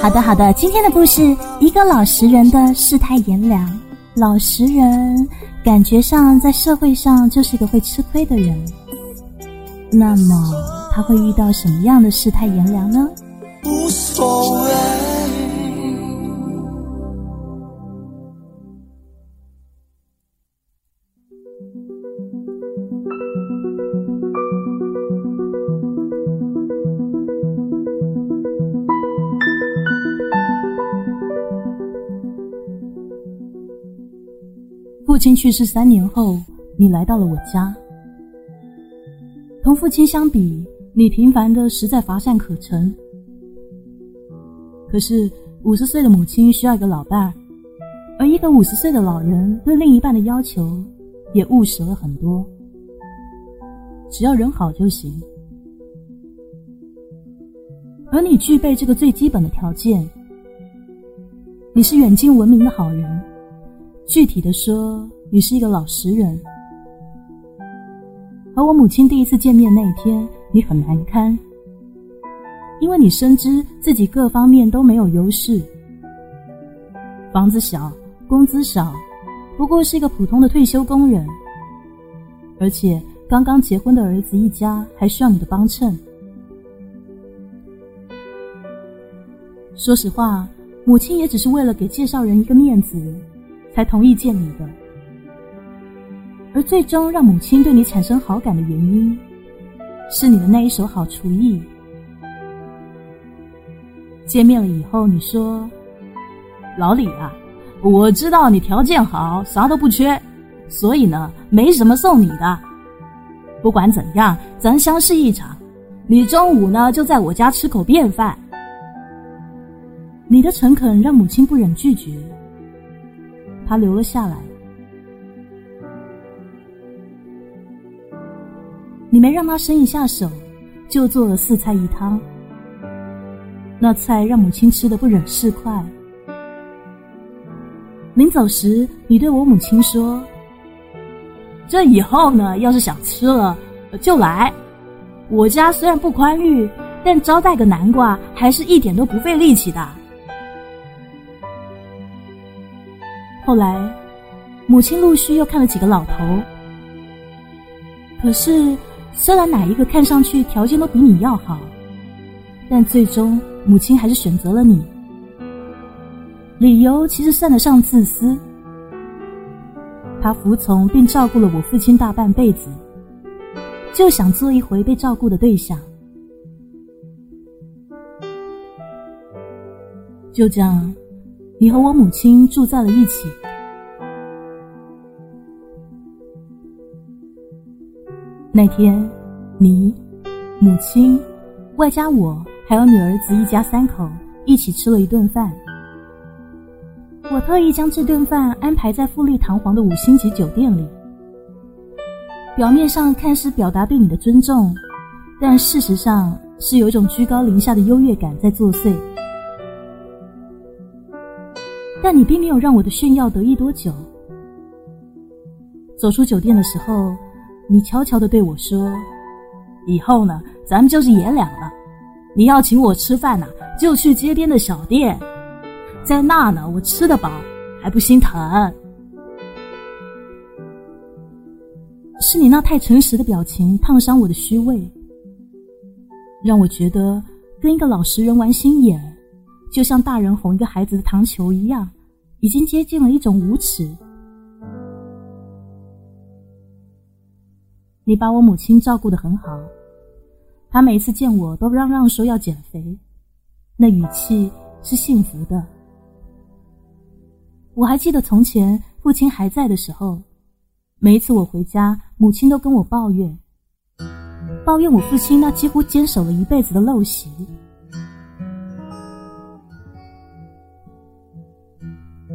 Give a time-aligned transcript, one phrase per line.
[0.00, 3.78] 好的，好的，今天的故事，一个老实人的世态炎凉。
[4.14, 5.28] 老实人
[5.64, 8.56] 感觉上在社会上就是一个会吃亏的人。
[9.90, 10.52] 那么
[10.92, 13.08] 他会遇到什么样的世态炎凉呢？
[13.64, 15.09] 无所谓。
[35.20, 36.38] 父亲去世三年后，
[36.78, 37.76] 你来到了我家。
[39.62, 42.90] 同父亲相比，你平凡的实在乏善可陈。
[44.88, 45.30] 可是
[45.62, 47.34] 五十岁的母亲需要一个老伴，
[48.18, 50.82] 而一个五十岁的老人对另一半的要求
[51.34, 52.42] 也务实了很多。
[54.10, 55.12] 只要人好就行，
[58.10, 60.08] 而你具备这个最基本的条件。
[61.74, 63.29] 你是远近闻名的好人。
[64.10, 66.36] 具体的说，你是一个老实人。
[68.52, 71.38] 和我母亲第一次见面那一天，你很难堪，
[72.80, 75.62] 因为你深知自己各方面都没有优势，
[77.32, 77.88] 房子小，
[78.26, 78.92] 工资少，
[79.56, 81.24] 不过是一个普通的退休工人，
[82.58, 85.96] 而且刚刚结婚的儿子一家还需要你的帮衬。
[89.76, 90.48] 说实话，
[90.84, 93.00] 母亲也只是为了给介绍人一个面子。
[93.80, 94.68] 才同意见你的，
[96.52, 99.18] 而最终让母亲对你产生好感的原因，
[100.10, 101.62] 是你的那一手好厨艺。
[104.26, 105.66] 见面了以后，你说
[106.76, 107.32] ：“老李啊，
[107.80, 110.20] 我知道你条件好，啥都不缺，
[110.68, 112.58] 所以呢，没什么送你的。
[113.62, 115.56] 不管怎样，咱相识一场，
[116.06, 118.38] 你中午呢就在我家吃口便饭。”
[120.28, 122.10] 你的诚恳让母亲不忍拒绝。
[123.70, 124.36] 他留了下来。
[129.08, 130.28] 你没让他伸一下手，
[130.88, 132.20] 就做了四菜一汤。
[133.78, 135.72] 那菜让母亲吃的不忍释筷。
[138.14, 140.20] 临走时，你对我母亲说
[141.68, 143.56] ：“这以后呢，要是想吃了，
[144.00, 144.52] 就来。
[145.28, 146.68] 我家虽然不宽裕，
[147.04, 149.88] 但招待个南瓜还是一点都不费力气的。”
[153.50, 153.82] 后来，
[154.68, 156.14] 母亲陆续又看了几个老头。
[158.22, 158.76] 可是，
[159.12, 161.58] 虽然哪一个看上去条件都比你要好，
[162.68, 164.80] 但最终母亲还是选择了你。
[166.58, 168.38] 理由其实算得上自私。
[170.22, 172.70] 他服从并照顾了我父亲大半辈子，
[173.92, 175.76] 就想做一回被照顾的对象。
[180.32, 180.94] 就这样。
[181.62, 183.28] 你和我母亲住在了一起。
[188.50, 189.06] 那天，
[189.58, 189.94] 你、
[190.58, 191.20] 母亲，
[191.76, 194.08] 外加我，还有你儿子一家三口
[194.46, 195.52] 一起吃了一顿饭。
[197.30, 200.88] 我特意将这顿饭安排在富丽堂皇的五星级酒店里，
[202.56, 204.74] 表面上看似表达对你的尊重，
[205.38, 208.96] 但事实上是有一种居高临下的优越感在作祟。
[212.02, 213.92] 但你并没有让我的炫耀得意多久。
[215.98, 217.14] 走出酒店的时候，
[217.68, 218.90] 你悄悄的对我说
[219.86, 221.70] ：“以后呢，咱们就是爷俩了。
[222.34, 223.46] 你要请我吃饭呢，
[223.78, 225.18] 就去街边的小店，
[226.02, 227.30] 在那呢，我吃得饱，
[227.82, 228.40] 还不心疼。”
[232.22, 234.90] 是你那太诚实的表情烫伤我的虚伪，
[236.44, 237.22] 让我觉得
[237.60, 239.00] 跟一个老实人玩心眼。
[239.70, 241.88] 就像大人哄一个孩子的糖球一样，
[242.40, 243.88] 已经接近了一种无耻。
[248.04, 249.56] 你把我母亲照顾的很好，
[250.68, 252.98] 她每次见我都嚷嚷说要减肥，
[253.76, 254.50] 那语气
[254.82, 255.64] 是幸福的。
[257.74, 260.20] 我还记得从前父亲还在的时候，
[260.98, 263.38] 每一次我回家，母亲都跟我抱怨，
[264.66, 267.30] 抱怨我父亲那几乎坚守了一辈子的陋习。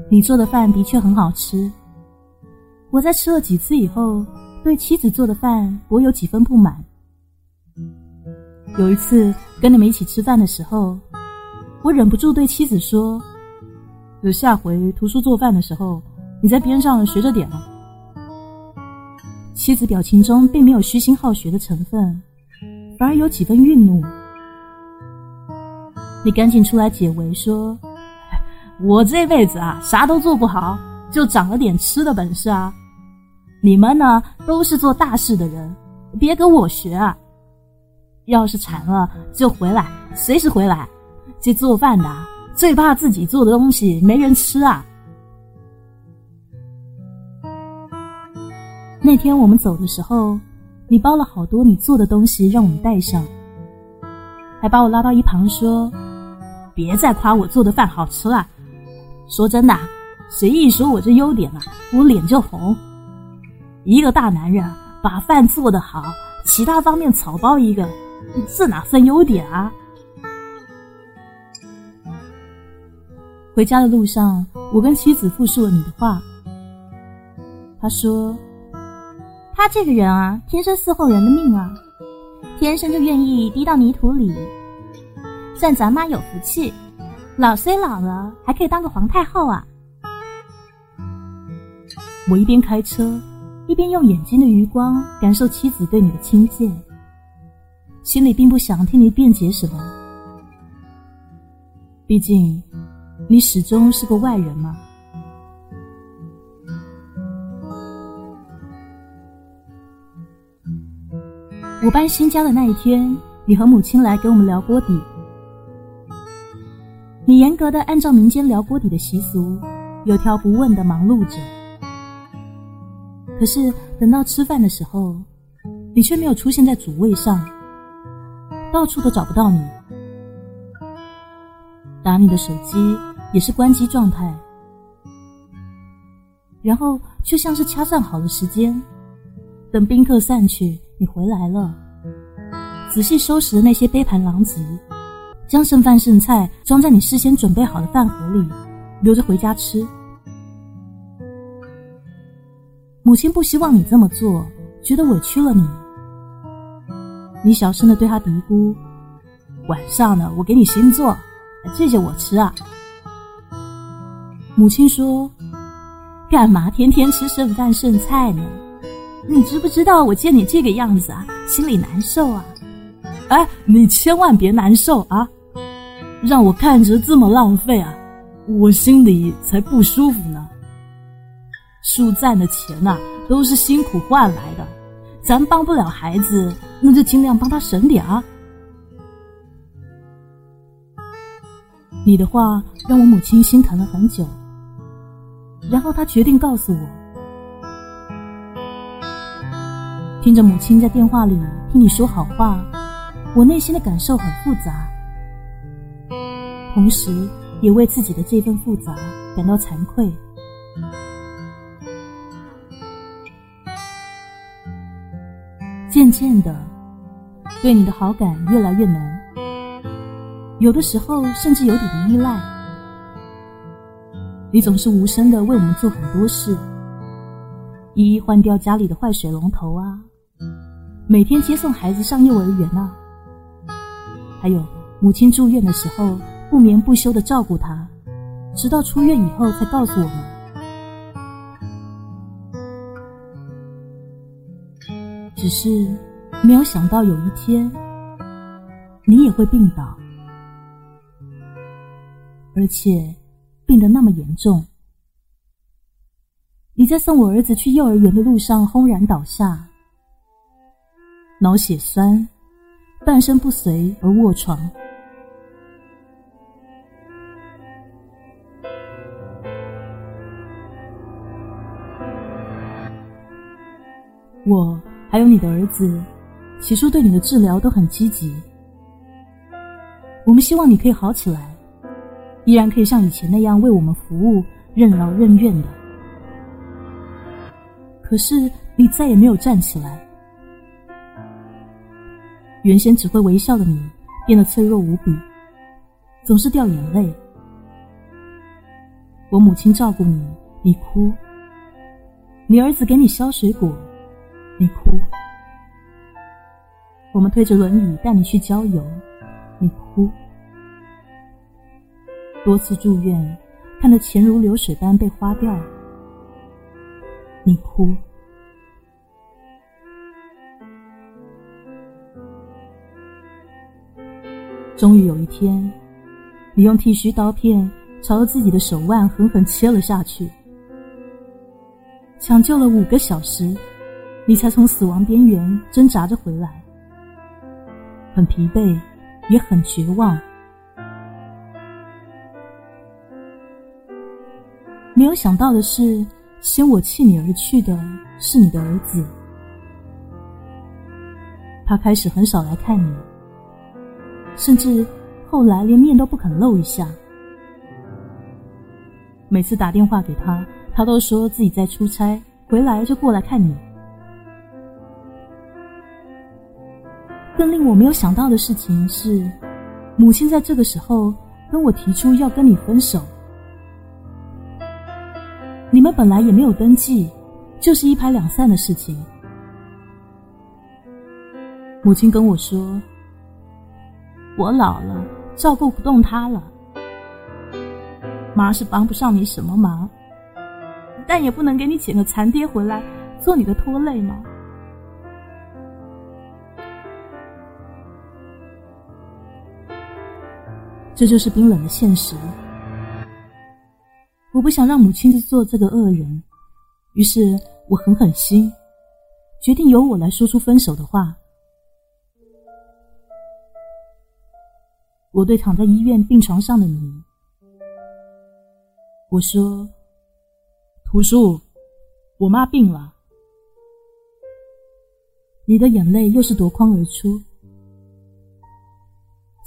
[0.10, 1.72] 你做的饭的确很好吃。
[2.92, 4.26] 我在吃了几次以后，
[4.64, 6.84] 对妻子做的饭我有几分不满。
[8.78, 10.98] 有一次跟你们一起吃饭的时候，
[11.82, 13.22] 我忍不住对妻子说
[14.22, 16.02] ：“有下回图书做饭的时候，
[16.42, 17.62] 你在边上学着点了。”
[19.54, 22.22] 妻子表情中并没有虚心好学的成分，
[23.00, 24.04] 反而有几分愠怒。
[26.24, 27.78] 你赶紧出来解围，说
[28.82, 30.78] ：“我这辈子啊，啥都做不好，
[31.10, 32.74] 就长了点吃的本事啊。
[33.62, 35.74] 你们呢，都是做大事的人，
[36.20, 37.18] 别跟我学啊。
[38.26, 40.88] 要是馋了就回来，随时回来。
[41.40, 42.06] 这做饭的
[42.56, 44.86] 最怕自己做的东西没人吃啊。”
[49.00, 50.38] 那天我们走的时候，
[50.88, 53.24] 你包了好多你做的东西让我们带上，
[54.60, 55.90] 还把我拉到一旁说
[56.76, 58.46] ：“别再夸我做的饭好吃了。
[59.28, 59.78] 说真的，
[60.30, 61.62] 谁一说我这优点啊，
[61.94, 62.76] 我脸就红。
[63.84, 64.64] 一个大男人
[65.02, 66.04] 把饭做得好，
[66.46, 67.88] 其他方面草包一个，
[68.56, 69.72] 这哪算优点啊？”
[73.56, 76.22] 回家的路上，我跟妻子复述了你的话，
[77.80, 78.36] 他说。
[79.58, 81.74] 他这个人啊，天生伺候人的命啊，
[82.60, 84.36] 天生就愿意滴到泥土里。
[85.56, 86.74] 算咱妈有福气，
[87.38, 89.66] 老虽老了，还可以当个皇太后啊！
[92.30, 93.20] 我一边开车，
[93.68, 96.72] 一边用眼睛的余光感受妻子对你的亲切，
[98.04, 99.78] 心里并不想听你辩解什么，
[102.08, 102.64] 毕竟
[103.28, 104.78] 你始终是个外人嘛。
[111.84, 113.16] 我搬新家的那一天，
[113.46, 114.98] 你和母亲来给我们聊锅底。
[117.28, 119.60] 你严格的按照民间聊锅底的习俗，
[120.06, 121.38] 有条不紊的忙碌着。
[123.40, 125.16] 可是等到吃饭的时候，
[125.96, 127.44] 你却没有出现在主位上，
[128.72, 129.60] 到处都找不到你。
[132.04, 132.78] 打你的手机
[133.34, 134.32] 也是关机状态，
[136.62, 138.80] 然后就像是掐算好了时间，
[139.72, 140.80] 等宾客散去。
[140.98, 141.76] 你回来了，
[142.94, 144.62] 仔细收拾那些杯盘狼藉，
[145.48, 148.48] 将剩饭剩菜装在你事先准备好的饭盒里，
[149.02, 149.86] 留着回家吃。
[153.04, 154.46] 母亲不希望你这么做，
[154.84, 155.64] 觉得委屈了你。
[157.44, 158.74] 你小声的对他嘀咕
[159.70, 161.16] ：“晚上呢，我给你新做，
[161.78, 162.54] 这些我吃啊。”
[164.56, 165.30] 母亲说
[166.32, 168.44] ：“干嘛天天吃剩饭剩菜呢？”
[169.28, 172.46] 你知不知道我见你这个样子啊，心里难受啊！
[173.28, 175.28] 哎，你千万别难受啊，
[176.26, 177.94] 让我看着这么浪费啊，
[178.48, 180.50] 我心里才不舒服呢。
[181.84, 182.98] 树赞的钱呐，
[183.30, 184.66] 都是辛苦换来的，
[185.22, 186.52] 咱帮不了孩子，
[186.82, 188.24] 那就尽量帮他省点啊。
[192.04, 194.28] 你的话让我母亲心疼了很久，
[195.70, 196.80] 然后她决定告诉我。
[200.24, 201.40] 听着母亲在电话里
[201.72, 202.66] 听你说好话，
[203.36, 204.88] 我内心的感受很复杂，
[206.76, 207.26] 同时
[207.62, 208.94] 也为自己的这份复杂
[209.34, 210.12] 感到惭愧。
[215.90, 216.54] 渐渐的，
[217.62, 219.02] 对你的好感越来越浓，
[220.60, 222.38] 有的时候甚至有点依赖。
[224.52, 226.58] 你总是无声的为我们做很多事，
[227.94, 229.98] 一一换掉家里的坏水龙头啊。
[231.08, 232.94] 每天接送孩子上幼儿园啊，
[234.42, 234.62] 还有
[235.00, 236.18] 母亲住院的时候
[236.56, 237.86] 不眠不休的照顾他，
[238.56, 240.24] 直到出院以后才告诉我们。
[245.36, 245.86] 只是
[246.42, 247.70] 没有想到有一天
[249.04, 249.98] 你也会病倒，
[252.56, 253.14] 而且
[253.66, 254.66] 病得那么严重。
[256.74, 259.68] 你在送我儿子去幼儿园的路上轰然倒下。
[261.42, 262.26] 脑血栓，
[263.06, 264.58] 半身不遂而卧床。
[274.46, 276.00] 我还有你的儿子，
[276.60, 278.36] 起初对你的治疗都很积极。
[280.24, 281.54] 我们希望你可以好起来，
[282.46, 284.44] 依然可以像以前那样为我们服务，
[284.76, 285.68] 任劳任怨的。
[288.04, 288.36] 可是
[288.76, 290.00] 你再也没有站起来。
[292.62, 293.80] 原先只会微笑的你，
[294.28, 295.12] 变得脆弱无比，
[296.24, 297.12] 总是掉眼泪。
[299.32, 300.24] 我母亲照顾你，
[300.62, 301.12] 你哭；
[302.46, 303.72] 你儿子给你削水果，
[304.58, 305.00] 你哭。
[307.12, 308.86] 我们推着轮椅带你去郊游
[309.60, 310.10] 你哭。
[312.44, 313.38] 多次住院
[313.82, 315.58] 看着钱如流水般被花掉
[317.44, 317.96] 你哭。
[324.76, 325.72] 终于有一天
[326.54, 327.70] 你用剃须刀片
[328.02, 330.30] 朝着自己的手腕狠狠切了下去
[332.20, 333.56] 抢救了五个小时
[334.28, 336.64] 你才从死亡边缘挣扎着回来，
[338.14, 338.76] 很疲惫，
[339.30, 340.20] 也很绝望。
[344.96, 346.04] 没有想到的是，
[346.40, 347.78] 先我弃你而去的
[348.18, 349.06] 是你的儿子。
[351.68, 352.96] 他开始很少来看你，
[354.36, 354.86] 甚至
[355.30, 356.88] 后来连面都不肯露一下。
[359.30, 360.46] 每次打电话给他。
[360.78, 363.56] 他都说自己在出差，回来就过来看你。
[367.38, 369.30] 更令我没有想到的事情是，
[369.98, 371.14] 母亲在这个时候
[371.52, 373.02] 跟我提出要跟你分手。
[375.70, 377.10] 你们本来也没有登记，
[377.60, 379.04] 就是一拍两散的事情。
[381.84, 382.82] 母亲跟我说
[384.40, 386.42] ：“我老了，照顾不动他了，
[388.34, 389.90] 妈是帮不上你什么忙。”
[391.06, 392.82] 但也不能给你捡个残爹回来
[393.20, 394.16] 做你的拖累吗？
[400.96, 402.16] 这就是冰冷的现实。
[404.34, 406.24] 我不想让母亲做这个恶人，
[406.94, 407.38] 于是
[407.70, 408.52] 我狠狠心，
[409.42, 411.16] 决定由我来说出分手的话。
[415.12, 416.92] 我对躺在医院病床上的你，
[419.10, 419.68] 我说。
[420.88, 421.38] 图叔，
[422.18, 422.94] 我妈病了。
[425.46, 427.22] 你的眼泪又是夺眶而出。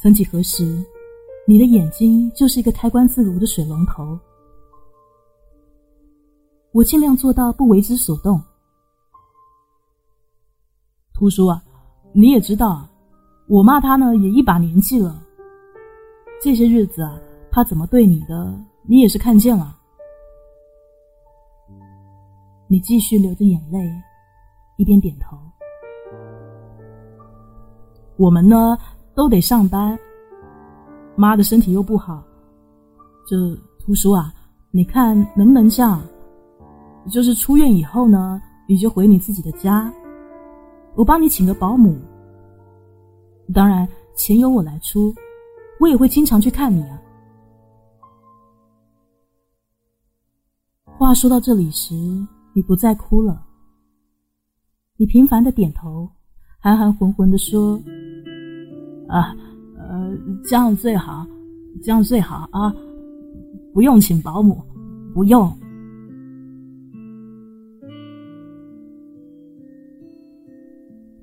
[0.02, 0.84] 曾几何时，
[1.48, 4.18] 你的眼睛就是一个开关自如的水龙头。
[6.72, 8.38] 我尽量做到不为之所动。
[11.14, 11.64] 秃叔啊，
[12.12, 12.86] 你也知道，
[13.46, 15.24] 我骂他呢也一把年纪了。
[16.38, 17.18] 这些日子啊，
[17.50, 19.74] 他怎么对你的，你也是看见了。
[22.66, 23.90] 你继续流着眼泪，
[24.76, 25.34] 一边点头。
[28.18, 28.76] 我们呢
[29.14, 29.98] 都得上班，
[31.18, 32.22] 妈的身体又不好，
[33.26, 33.36] 这
[33.78, 34.32] 图叔啊，
[34.70, 36.00] 你看能不能这样？
[37.10, 39.92] 就是出院以后呢，你就回你自己的家，
[40.94, 41.98] 我帮你请个保姆。
[43.52, 45.12] 当然钱由我来出，
[45.80, 47.02] 我也会经常去看你啊。
[50.96, 51.94] 话说到这里时。
[52.54, 53.46] 你不再哭了，
[54.96, 56.08] 你频繁的点头，
[56.58, 57.80] 含含混混的说
[59.06, 59.32] ：“啊，
[60.44, 61.26] 这样最好，
[61.82, 62.74] 这样最好啊，
[63.72, 64.60] 不用请保姆，
[65.14, 65.52] 不用。”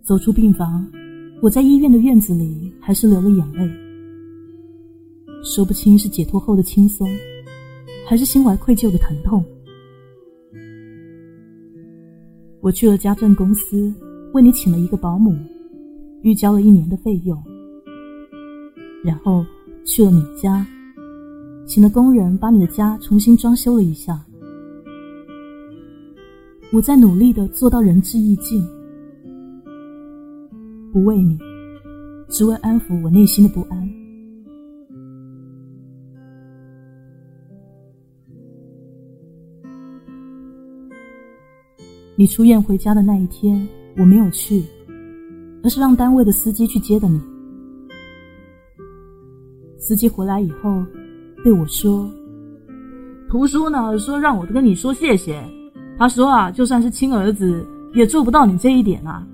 [0.01, 0.85] 走出病房，
[1.41, 3.67] 我在医院的院子里还是流了眼泪，
[5.43, 7.07] 说不清是解脱后的轻松，
[8.07, 9.43] 还是心怀愧疚的疼痛。
[12.61, 13.91] 我去了家政公司，
[14.33, 15.35] 为你请了一个保姆，
[16.21, 17.43] 预交了一年的费用。
[19.05, 19.45] 然后
[19.85, 20.65] 去了你家，
[21.67, 24.19] 请了工人把你的家重新装修了一下。
[26.73, 28.67] 我在努力的做到仁至义尽，
[30.91, 31.37] 不为你，
[32.29, 33.87] 只为安抚我内心的不安。
[42.17, 44.63] 你出院回家的那一天，我没有去，
[45.63, 47.21] 而是让单位的司机去接的你。
[49.87, 50.83] 司机回来以后，
[51.43, 52.09] 对我说
[53.29, 55.39] ：“图书呢，说让我跟你说谢谢。
[55.95, 57.63] 他说啊，就算是亲儿子，
[57.93, 59.27] 也做不到你这一点啊。”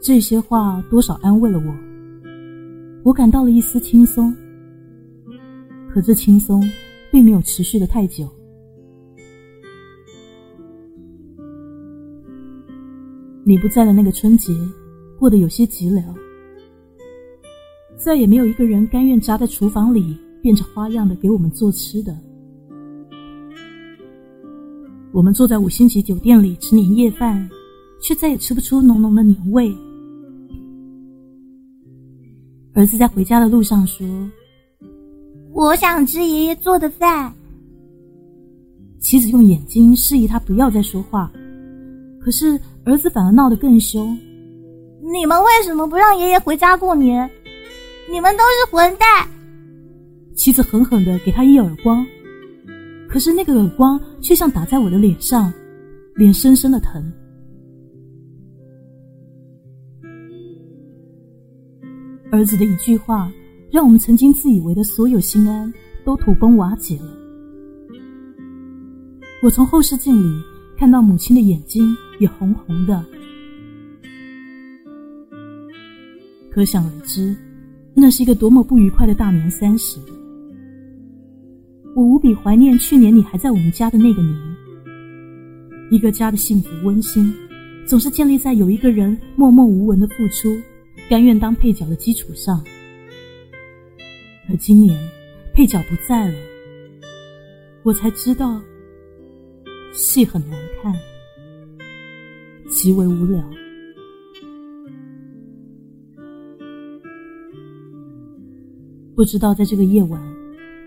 [0.00, 1.74] 这些话多少安慰了我，
[3.04, 4.34] 我感到了一丝轻松。
[5.90, 6.66] 可这轻松，
[7.12, 8.26] 并没有持续的太久。
[13.44, 14.54] 你不在的那个春节，
[15.18, 16.02] 过得有些寂寥，
[17.98, 22.16] 再也没有一个人甘愿扎在厨房里变着花样的给我们做吃的。
[25.12, 27.46] 我们坐在五星级酒店里吃年夜饭，
[28.00, 29.74] 却再也吃不出浓浓的年味。
[32.72, 34.06] 儿子在回家的路上说
[35.52, 37.32] ：“我想吃爷爷做的饭。”
[39.00, 41.30] 妻子用眼睛示意他不要再说话，
[42.20, 42.58] 可是。
[42.84, 44.16] 儿子反而闹得更凶。
[45.12, 47.30] 你们为什么不让爷爷回家过年？
[48.10, 49.28] 你们都是混蛋！
[50.34, 52.06] 妻子狠狠的给他一耳光，
[53.08, 55.52] 可是那个耳光却像打在我的脸上，
[56.14, 57.12] 脸深深的疼。
[62.30, 63.30] 儿子的一句话，
[63.70, 65.72] 让我们曾经自以为的所有心安
[66.04, 67.14] 都土崩瓦解了。
[69.42, 70.42] 我从后视镜里
[70.76, 73.04] 看到母亲的眼睛也红红的，
[76.50, 77.36] 可想而知，
[78.00, 79.98] 那是一个多么不愉快的大年三十。
[81.96, 84.36] 我无比怀念去年你还在我们家的那个年。
[85.90, 87.34] 一个家的幸福温馨，
[87.84, 90.56] 总是建立在有一个人默默无闻的付出，
[91.10, 92.62] 甘愿当配角的基础上。
[94.48, 94.96] 而今年，
[95.52, 96.34] 配角不在了，
[97.82, 98.62] 我才知道，
[99.92, 100.94] 戏很难看，
[102.70, 103.42] 极为无聊。
[109.18, 110.22] 不知道在这个夜晚，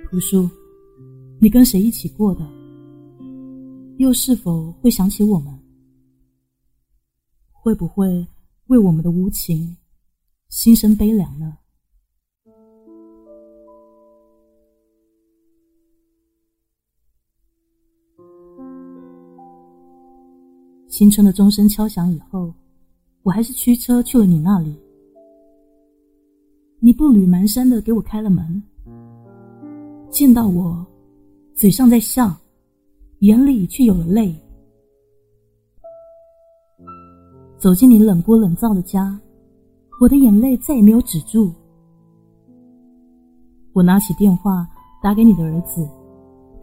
[0.10, 0.50] 图书，
[1.38, 2.50] 你跟谁一起过的？
[3.98, 5.54] 又是否会想起我们？
[7.52, 8.26] 会不会
[8.68, 9.76] 为我们的无情
[10.48, 11.58] 心生悲凉呢？
[20.88, 22.54] 青春的钟声敲响以后，
[23.24, 24.74] 我还是驱车去了你那里。
[26.84, 28.64] 你步履蹒跚的给我开了门，
[30.10, 30.84] 见到我，
[31.54, 32.36] 嘴上在笑。
[33.20, 34.36] 眼里却有了泪。
[37.60, 39.16] 走进你冷锅冷灶的家，
[40.00, 41.54] 我的眼泪再也没有止住。
[43.74, 44.68] 我拿起电话
[45.04, 45.88] 打给你的儿子，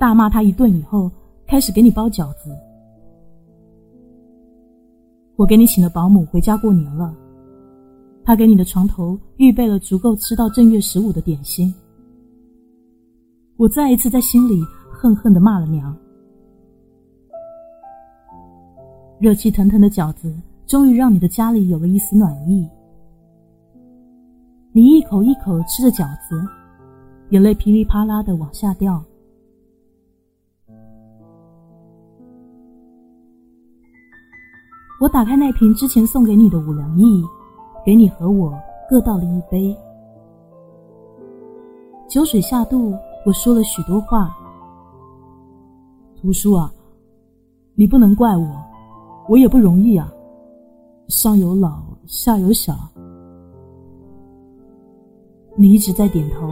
[0.00, 1.08] 大骂他一顿以后，
[1.46, 2.50] 开始给你包饺子。
[5.36, 7.14] 我给你请了保姆回家过年了，
[8.28, 11.74] 他给你的床头预备了足够吃到正月十五的点心。
[13.56, 15.96] 我再一次在心里恨恨的骂了娘。
[19.18, 20.30] 热气腾腾的饺子，
[20.66, 22.68] 终于让你的家里有了一丝暖意。
[24.72, 26.38] 你一口一口吃着饺子，
[27.30, 29.02] 眼泪噼里啪啦的往下掉。
[35.00, 37.24] 我打开那瓶之前送给你的五粮液，
[37.84, 38.52] 给你和我
[38.88, 39.76] 各倒了一杯。
[42.08, 42.94] 酒水下肚，
[43.26, 44.34] 我说了许多话。
[46.20, 46.72] 图书啊，
[47.74, 48.46] 你不能怪我。
[49.28, 50.10] 我也不容易啊，
[51.08, 52.74] 上有老下有小，
[55.54, 56.48] 你一直在点头，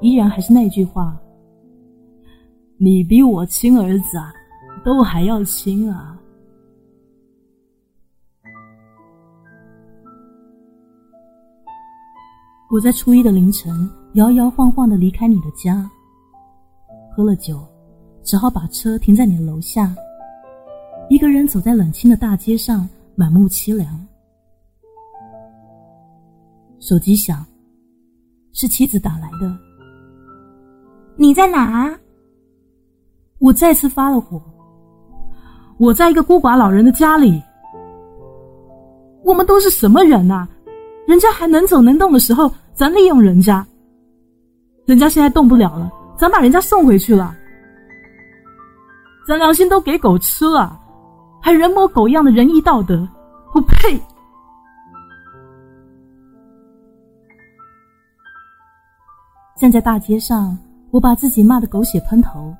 [0.00, 1.16] 依然还是那句话，
[2.76, 4.32] 你比我亲儿子啊，
[4.84, 6.11] 都还要亲啊。
[12.72, 15.90] 我在初一的凌晨摇摇晃晃的离开你的家，
[17.14, 17.62] 喝了酒，
[18.22, 19.94] 只好把车停在你的楼下。
[21.10, 24.06] 一个人走在冷清的大街上，满目凄凉。
[26.80, 27.44] 手机响，
[28.52, 29.54] 是妻子打来的。
[31.14, 31.94] 你在哪？
[33.38, 34.40] 我再次发了火。
[35.76, 37.38] 我在一个孤寡老人的家里。
[39.24, 40.48] 我们都是什么人呐？
[41.04, 43.66] 人家还能走能动的时候，咱利用人家。
[44.86, 47.36] 人家现在动不了了，咱把人家送回去了。
[49.26, 50.80] 咱良心都给狗吃了。
[51.40, 53.08] 还人模狗样的仁义道德，
[53.52, 54.00] 我呸！
[59.56, 60.56] 站在大街上，
[60.90, 62.54] 我把自己骂得狗血喷头。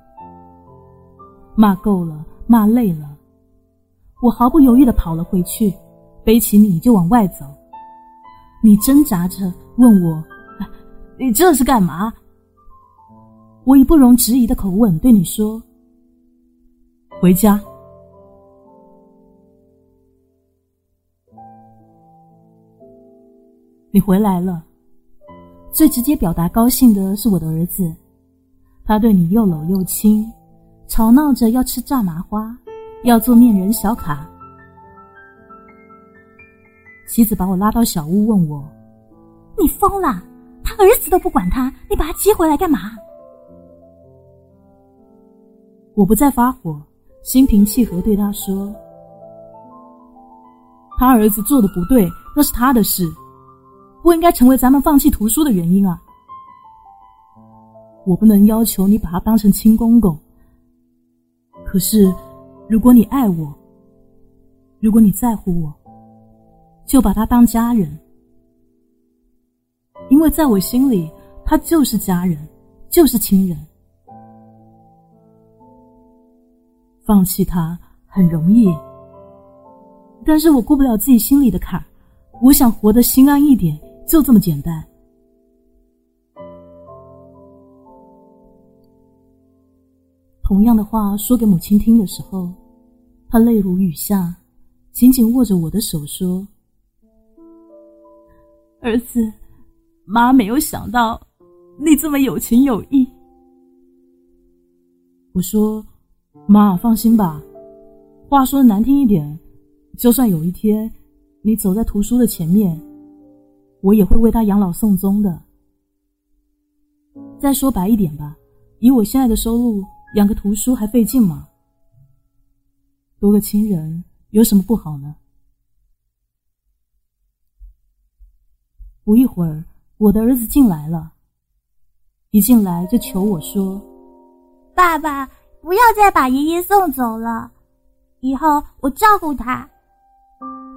[1.55, 3.09] 骂够了，骂累了，
[4.20, 5.72] 我毫不犹豫的跑了回去，
[6.25, 7.46] 背起你就往外走。
[8.64, 10.25] 你挣扎着问我
[11.18, 12.12] ：“你这是干嘛？”
[13.64, 15.61] 我以不容置疑的口吻对你说
[17.20, 17.61] ：“回家。”
[23.90, 24.64] 你回来了，
[25.70, 27.94] 最直接表达高兴的是我的儿子，
[28.85, 30.33] 他对你又搂又亲，
[30.87, 32.57] 吵闹着要吃炸麻花，
[33.05, 34.27] 要做面人小卡。
[37.12, 38.64] 妻子把我拉到小屋，问我
[39.61, 40.25] ：“你疯了？
[40.64, 42.92] 他儿子都不管他，你把他接回来干嘛？”
[45.92, 46.81] 我不再发火，
[47.22, 48.75] 心平气和对他说
[50.96, 53.07] ：“他儿子做的不对，那是他的事。”
[54.03, 56.01] 不应该成为咱们放弃图书的原因啊！
[58.07, 60.18] 我不能要求你把他当成亲公公。
[61.62, 62.11] 可是，
[62.70, 63.55] 如果你爱我，
[64.81, 65.70] 如果你在乎我，
[66.86, 67.98] 就把他当家人。
[70.10, 71.10] 因为在我心里，
[71.44, 72.36] 他就是家人，
[72.90, 73.56] 就是亲人。
[77.04, 78.68] 放弃他很容易，
[80.24, 81.84] 但是我过不了自己心里的坎儿。
[82.40, 83.78] 我想活得心安一点。
[84.04, 84.84] 就这么简单。
[90.42, 92.52] 同样的话说给母亲听的时候，
[93.30, 94.34] 她泪如雨下，
[94.90, 96.46] 紧紧握着我的手说
[98.82, 99.32] ：“儿子，
[100.04, 101.20] 妈没有想到
[101.78, 103.08] 你这么有情有义。”
[105.32, 105.86] 我说
[106.48, 107.40] ：“妈，放心吧。
[108.28, 109.38] 话说的难听一点，
[109.96, 110.92] 就算有一天
[111.42, 112.76] 你走在图书的前面，
[113.82, 115.40] 我也会为他养老送终的。
[117.38, 118.36] 再说白一点吧，
[118.80, 119.80] 以我现在的收入，
[120.16, 121.46] 养个图书还费劲吗？
[123.20, 125.14] 多个亲人有什么不好呢？”
[129.04, 129.64] 不一会儿，
[129.98, 131.12] 我的儿子进来了，
[132.30, 133.82] 一进来就求我说。
[134.74, 135.28] 爸爸，
[135.60, 137.50] 不要再把爷爷送走了，
[138.20, 139.68] 以后我照顾他。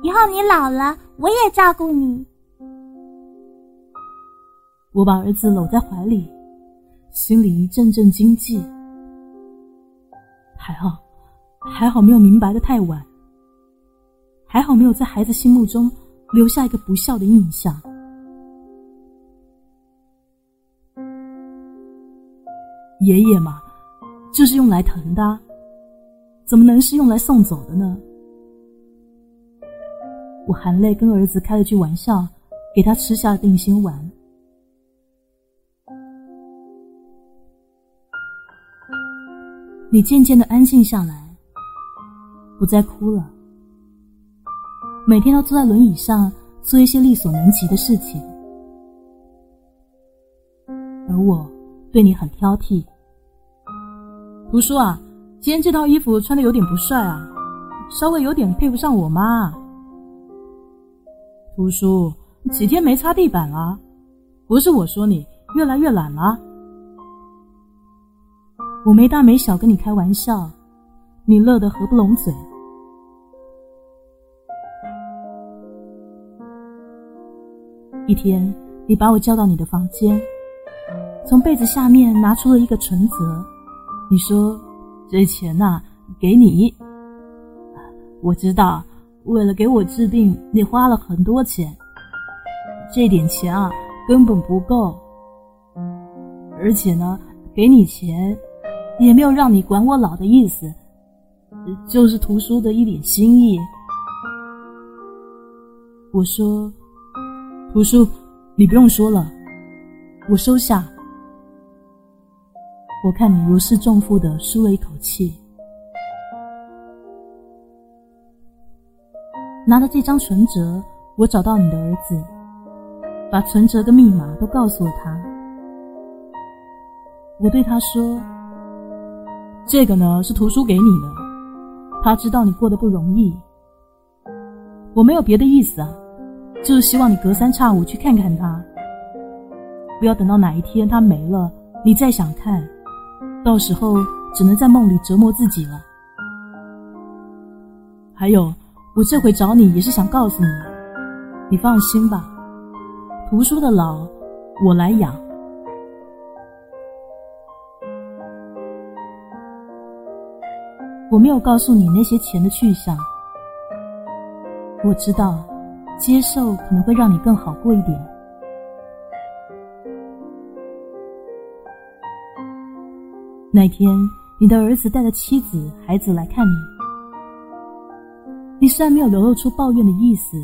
[0.01, 2.25] 以后你老了，我也照顾你。
[4.91, 6.27] 我把儿子搂在怀里，
[7.11, 8.59] 心里一阵阵惊悸。
[10.57, 10.97] 还好，
[11.59, 13.05] 还好没有明白的太晚，
[14.47, 15.91] 还好没有在孩子心目中
[16.33, 17.79] 留下一个不孝的印象。
[23.05, 23.61] 爷爷嘛。
[24.33, 25.39] 就是用来疼的，
[26.43, 27.97] 怎么能是用来送走的呢？
[30.45, 32.27] 我含泪跟儿子开了句玩笑，
[32.75, 34.11] 给他吃下定心丸。
[39.89, 41.33] 你渐渐的安静下来，
[42.59, 43.31] 不再哭了，
[45.07, 46.29] 每天都坐在轮椅上
[46.61, 48.21] 做一些力所能及的事情，
[51.07, 51.49] 而我
[51.93, 52.85] 对你很挑剔。
[54.55, 54.97] 图叔啊，
[55.41, 57.29] 今天这套衣服穿的有点不帅啊，
[57.91, 59.53] 稍微有点配不上我妈。
[61.57, 62.09] 图书，
[62.53, 63.77] 几天没擦地板了，
[64.47, 66.39] 不是我说你越来越懒了。
[68.85, 70.49] 我没大没小跟你开玩笑，
[71.25, 72.33] 你乐得合不拢嘴。
[78.07, 78.55] 一天，
[78.87, 80.17] 你把我叫到你的房间，
[81.25, 83.45] 从被子下面拿出了一个存折。
[84.09, 84.59] 你说
[85.09, 85.81] 这钱呐，
[86.19, 86.73] 给你。
[88.21, 88.83] 我知道，
[89.23, 91.75] 为了给我治病，你花了很多钱。
[92.93, 93.71] 这点钱啊，
[94.07, 94.95] 根本不够。
[96.57, 97.19] 而且呢，
[97.53, 98.37] 给你钱，
[98.99, 100.71] 也没有让你管我老的意思，
[101.87, 103.59] 就是图书的一点心意。
[106.13, 106.71] 我说，
[107.73, 108.07] 图书，
[108.55, 109.29] 你不用说了，
[110.29, 110.85] 我收下。
[113.05, 115.31] 我看你如释重负的舒了一口气，
[119.63, 120.83] 拿着这张存折，
[121.15, 122.19] 我找到你的儿子，
[123.31, 125.15] 把存折跟密码都告诉了他。
[127.39, 128.19] 我对他说
[129.67, 133.31] ：“这个呢是图书给你的，他知道你过得不容易。
[134.95, 135.93] 我没有别的意思啊，
[136.63, 138.59] 就是希望你隔三差五去看看他，
[139.99, 141.51] 不要等到哪一天他没了，
[141.83, 142.67] 你再想看。”
[143.45, 143.97] 到时候
[144.33, 145.79] 只能在梦里折磨自己了。
[148.15, 148.51] 还有，
[148.95, 150.49] 我这回找你也是想告诉你，
[151.51, 152.25] 你放心吧，
[153.29, 153.99] 图书的老
[154.65, 155.13] 我来养。
[161.11, 162.97] 我没有告诉你那些钱的去向，
[164.83, 165.37] 我知道，
[165.99, 168.14] 接受可能会让你更好过一点。
[173.55, 173.89] 那天，
[174.37, 176.51] 你的儿子带着妻子、孩子来看你。
[178.59, 180.37] 你虽然没有流露出抱怨的意思，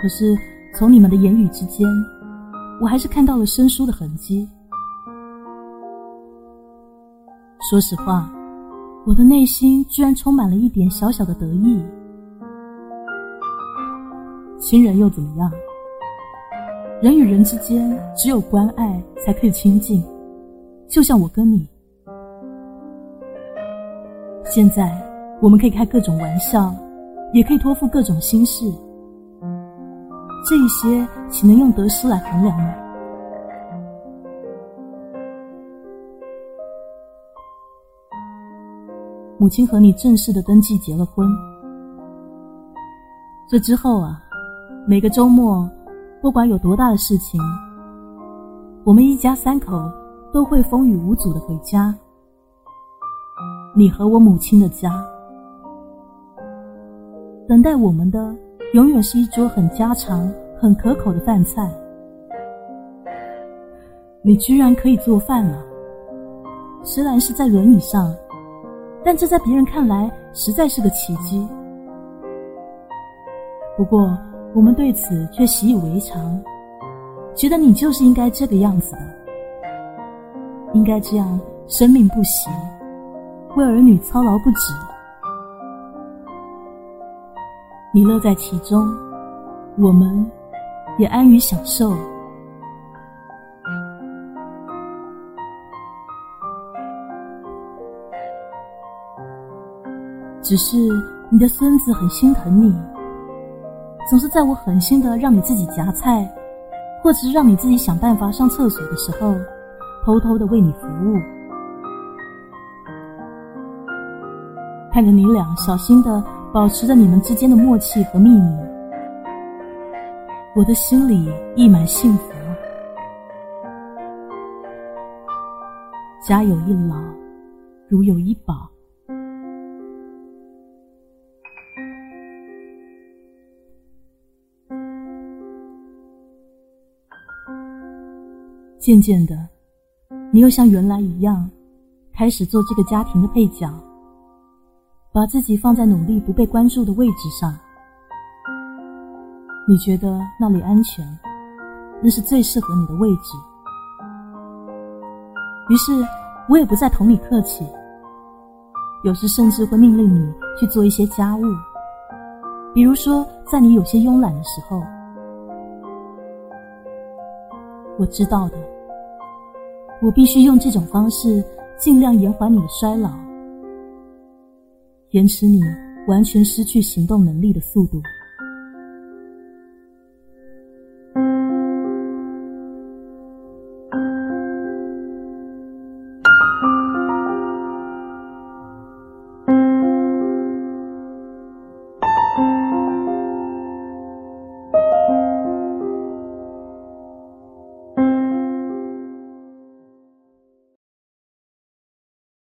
[0.00, 0.38] 可是
[0.72, 1.84] 从你们的言语之间，
[2.80, 4.48] 我还是看到了生疏的痕迹。
[7.68, 8.32] 说实话，
[9.04, 11.82] 我的内心居然充满了一点小小的得意。
[14.60, 15.50] 亲人又怎么样？
[17.02, 20.00] 人与人之间，只有关爱才可以亲近。
[20.88, 21.68] 就像我跟你，
[24.46, 24.90] 现在
[25.42, 26.74] 我们可以开各种玩笑，
[27.34, 28.64] 也可以托付各种心事，
[30.48, 32.74] 这一些岂能用得失来衡量呢？
[39.38, 41.28] 母亲和你正式的登记结了婚，
[43.46, 44.22] 这之后啊，
[44.86, 45.70] 每个周末，
[46.22, 47.38] 不管有多大的事情，
[48.84, 49.78] 我们一家三口。
[50.32, 51.94] 都会风雨无阻的回家。
[53.74, 55.04] 你和我母亲的家，
[57.46, 58.34] 等待我们的
[58.74, 61.70] 永远是一桌很家常、很可口的饭菜。
[64.22, 65.62] 你居然可以做饭了，
[66.82, 68.14] 虽然是在轮椅上，
[69.04, 71.46] 但这在别人看来实在是个奇迹。
[73.76, 74.10] 不过
[74.54, 76.38] 我们对此却习以为常，
[77.34, 79.17] 觉得你就是应该这个样子的，
[80.78, 82.48] 应该这样生命不息，
[83.56, 84.72] 为儿女操劳不止。
[87.92, 88.86] 你乐在其中，
[89.76, 90.24] 我们
[90.96, 91.92] 也安于享受。
[100.40, 100.76] 只是
[101.28, 102.72] 你的孙子很心疼你，
[104.08, 106.24] 总是在我狠心的让你自己夹菜，
[107.02, 109.34] 或者是让你自己想办法上厕所的时候，
[110.08, 111.20] 偷偷的为你服务。
[114.90, 118.56] 看着你俩小心的保持着你们之间的默契和秘密，
[120.56, 122.32] 我的心里溢满幸福。
[126.26, 126.96] 家有一老，
[127.86, 128.66] 如有一宝。
[138.78, 139.36] 渐渐的，
[140.30, 141.48] 你又像原来一样，
[142.12, 143.66] 开始做这个家庭的配角，
[145.10, 147.56] 把自己放在努力不被关注的位置上。
[149.66, 151.02] 你觉得那里安全，
[152.02, 153.36] 那是最适合你的位置。
[155.70, 156.06] 于是，
[156.46, 157.66] 我也不再同你客气，
[159.04, 161.42] 有时甚至会命令你去做一些家务，
[162.74, 164.82] 比如说在你有些慵懒的时候。
[167.98, 168.77] 我知道的。
[170.00, 171.44] 我必须用这种方式，
[171.76, 173.10] 尽量延缓你的衰老，
[175.10, 175.60] 延迟你
[176.06, 178.00] 完全失去行动能力的速度。